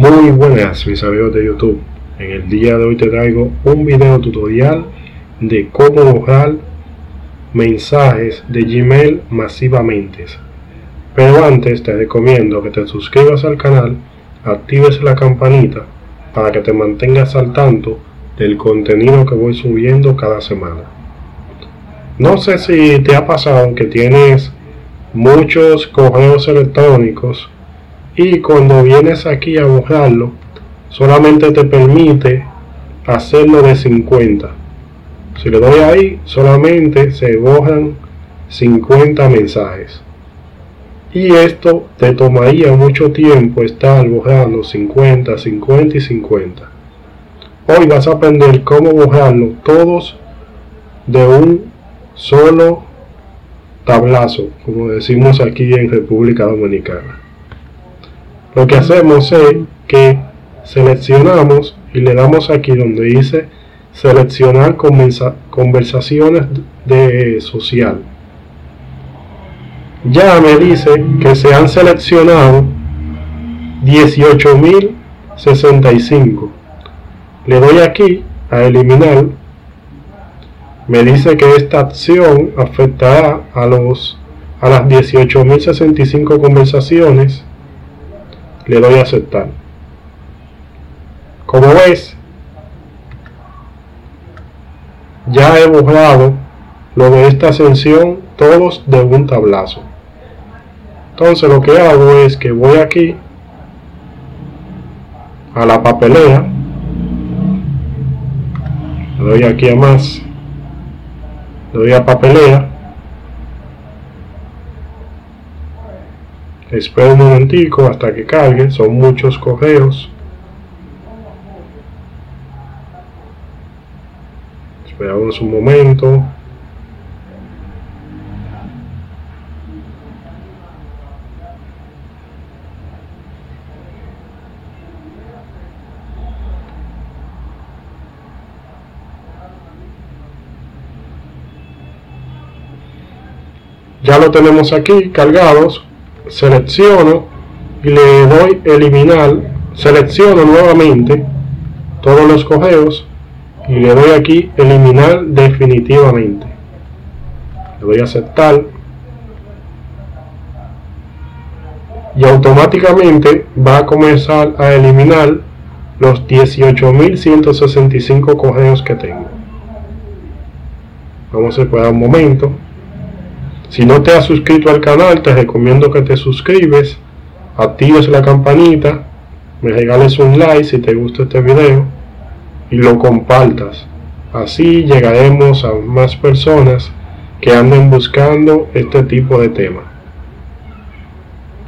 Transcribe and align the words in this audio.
Muy 0.00 0.30
buenas 0.30 0.86
mis 0.86 1.02
amigos 1.02 1.34
de 1.34 1.44
YouTube. 1.44 1.78
En 2.18 2.30
el 2.30 2.48
día 2.48 2.78
de 2.78 2.86
hoy 2.86 2.96
te 2.96 3.10
traigo 3.10 3.52
un 3.64 3.84
video 3.84 4.18
tutorial 4.18 4.86
de 5.42 5.68
cómo 5.70 6.02
borrar 6.02 6.54
mensajes 7.52 8.42
de 8.48 8.62
Gmail 8.62 9.20
masivamente. 9.28 10.24
Pero 11.14 11.44
antes 11.44 11.82
te 11.82 11.94
recomiendo 11.94 12.62
que 12.62 12.70
te 12.70 12.86
suscribas 12.86 13.44
al 13.44 13.58
canal, 13.58 13.98
actives 14.42 15.02
la 15.02 15.14
campanita 15.14 15.84
para 16.32 16.50
que 16.50 16.60
te 16.60 16.72
mantengas 16.72 17.36
al 17.36 17.52
tanto 17.52 17.98
del 18.38 18.56
contenido 18.56 19.26
que 19.26 19.34
voy 19.34 19.52
subiendo 19.52 20.16
cada 20.16 20.40
semana. 20.40 20.84
No 22.18 22.38
sé 22.38 22.56
si 22.56 23.00
te 23.00 23.14
ha 23.14 23.26
pasado 23.26 23.74
que 23.74 23.84
tienes 23.84 24.50
muchos 25.12 25.88
correos 25.88 26.48
electrónicos 26.48 27.50
y 28.16 28.40
cuando 28.40 28.82
vienes 28.82 29.26
aquí 29.26 29.56
a 29.58 29.64
borrarlo 29.64 30.32
solamente 30.88 31.52
te 31.52 31.64
permite 31.64 32.44
hacerlo 33.06 33.62
de 33.62 33.76
50 33.76 34.50
si 35.42 35.48
le 35.48 35.58
doy 35.58 35.80
ahí 35.80 36.20
solamente 36.24 37.12
se 37.12 37.36
borran 37.38 37.94
50 38.48 39.28
mensajes. 39.30 40.02
Y 41.14 41.32
esto 41.32 41.86
te 41.96 42.12
tomaría 42.12 42.72
mucho 42.72 43.10
tiempo 43.10 43.62
estar 43.62 44.06
borrando 44.06 44.62
50, 44.62 45.38
50 45.38 45.96
y 45.96 46.00
50 46.00 46.70
hoy 47.66 47.86
vas 47.86 48.06
a 48.06 48.12
aprender 48.12 48.64
cómo 48.64 48.92
borrarlo 48.92 49.52
todos 49.64 50.16
de 51.06 51.26
un 51.26 51.64
solo 52.14 52.82
tablazo 53.84 54.48
como 54.64 54.88
decimos 54.88 55.40
aquí 55.40 55.72
en 55.74 55.90
República 55.90 56.44
Dominicana 56.44 57.20
lo 58.54 58.66
que 58.66 58.76
hacemos 58.76 59.32
es 59.32 59.56
que 59.86 60.18
seleccionamos 60.64 61.76
y 61.92 62.00
le 62.00 62.14
damos 62.14 62.48
aquí 62.50 62.74
donde 62.76 63.04
dice 63.04 63.48
seleccionar 63.92 64.76
conversaciones 64.76 66.44
de 66.84 67.40
social. 67.40 68.02
Ya 70.04 70.40
me 70.40 70.56
dice 70.56 71.04
que 71.20 71.34
se 71.34 71.52
han 71.54 71.68
seleccionado 71.68 72.64
18.065 73.84 76.50
le 77.46 77.58
doy 77.58 77.78
aquí 77.78 78.22
a 78.50 78.62
eliminar. 78.62 79.26
Me 80.88 81.02
dice 81.02 81.36
que 81.36 81.56
esta 81.56 81.80
acción 81.80 82.50
afectará 82.56 83.42
a 83.54 83.66
los 83.66 84.18
a 84.60 84.68
las 84.68 84.82
18.065 84.82 86.40
conversaciones 86.40 87.44
le 88.70 88.80
doy 88.80 89.00
a 89.00 89.02
aceptar. 89.02 89.48
Como 91.44 91.66
ves, 91.74 92.16
ya 95.26 95.58
he 95.58 95.66
borrado 95.66 96.34
lo 96.94 97.10
de 97.10 97.26
esta 97.26 97.48
ascensión 97.48 98.20
todos 98.36 98.84
de 98.86 99.02
un 99.02 99.26
tablazo. 99.26 99.82
Entonces 101.10 101.48
lo 101.48 101.60
que 101.60 101.80
hago 101.80 102.12
es 102.20 102.36
que 102.36 102.52
voy 102.52 102.78
aquí 102.78 103.16
a 105.52 105.66
la 105.66 105.82
papelera, 105.82 106.46
le 109.18 109.24
doy 109.24 109.42
aquí 109.42 109.68
a 109.68 109.74
más, 109.74 110.22
le 111.72 111.78
doy 111.80 111.92
a 111.92 112.06
papelera 112.06 112.68
espero 116.70 117.14
un 117.14 117.18
momentico 117.18 117.86
hasta 117.86 118.14
que 118.14 118.24
cargue 118.24 118.70
son 118.70 118.94
muchos 118.94 119.36
correos. 119.38 120.08
Esperamos 124.86 125.40
un 125.40 125.50
momento. 125.50 126.24
Ya 144.02 144.18
lo 144.18 144.30
tenemos 144.30 144.72
aquí 144.72 145.10
cargados 145.10 145.84
selecciono 146.30 147.26
y 147.82 147.88
le 147.88 148.26
doy 148.26 148.60
eliminar, 148.64 149.36
selecciono 149.74 150.44
nuevamente 150.44 151.24
todos 152.02 152.26
los 152.26 152.44
correos 152.44 153.06
y 153.68 153.74
le 153.74 153.94
doy 153.94 154.12
aquí 154.12 154.50
eliminar 154.56 155.24
definitivamente. 155.26 156.46
Le 157.80 157.86
doy 157.86 158.00
a 158.00 158.04
aceptar 158.04 158.62
y 162.16 162.24
automáticamente 162.24 163.44
va 163.56 163.78
a 163.78 163.86
comenzar 163.86 164.54
a 164.58 164.72
eliminar 164.72 165.38
los 165.98 166.26
18.165 166.26 168.36
correos 168.36 168.82
que 168.82 168.94
tengo. 168.94 169.26
Vamos 171.32 171.58
a 171.58 171.62
esperar 171.62 171.92
un 171.92 172.00
momento. 172.00 172.52
Si 173.70 173.86
no 173.86 174.02
te 174.02 174.10
has 174.10 174.24
suscrito 174.24 174.68
al 174.68 174.80
canal, 174.80 175.22
te 175.22 175.32
recomiendo 175.32 175.92
que 175.92 176.02
te 176.02 176.16
suscribes, 176.16 176.98
actives 177.56 178.08
la 178.08 178.20
campanita, 178.20 179.04
me 179.62 179.70
regales 179.70 180.18
un 180.18 180.40
like 180.40 180.64
si 180.64 180.78
te 180.78 180.92
gusta 180.94 181.22
este 181.22 181.40
video 181.40 181.84
y 182.70 182.76
lo 182.76 182.98
compartas. 182.98 183.86
Así 184.32 184.84
llegaremos 184.84 185.64
a 185.64 185.72
más 185.74 186.16
personas 186.16 186.90
que 187.40 187.52
anden 187.52 187.90
buscando 187.90 188.68
este 188.74 189.04
tipo 189.04 189.40
de 189.40 189.50
tema. 189.50 189.82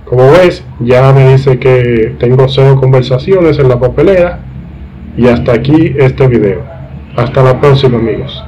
Como 0.04 0.30
ves, 0.32 0.64
ya 0.80 1.12
me 1.12 1.32
dice 1.32 1.60
que 1.60 2.16
tengo 2.18 2.48
cero 2.48 2.78
conversaciones 2.80 3.60
en 3.60 3.68
la 3.68 3.78
papelera 3.78 4.40
y 5.16 5.28
hasta 5.28 5.52
aquí 5.52 5.94
este 5.96 6.26
video. 6.26 6.62
Hasta 7.16 7.44
la 7.44 7.60
próxima 7.60 7.98
amigos. 7.98 8.42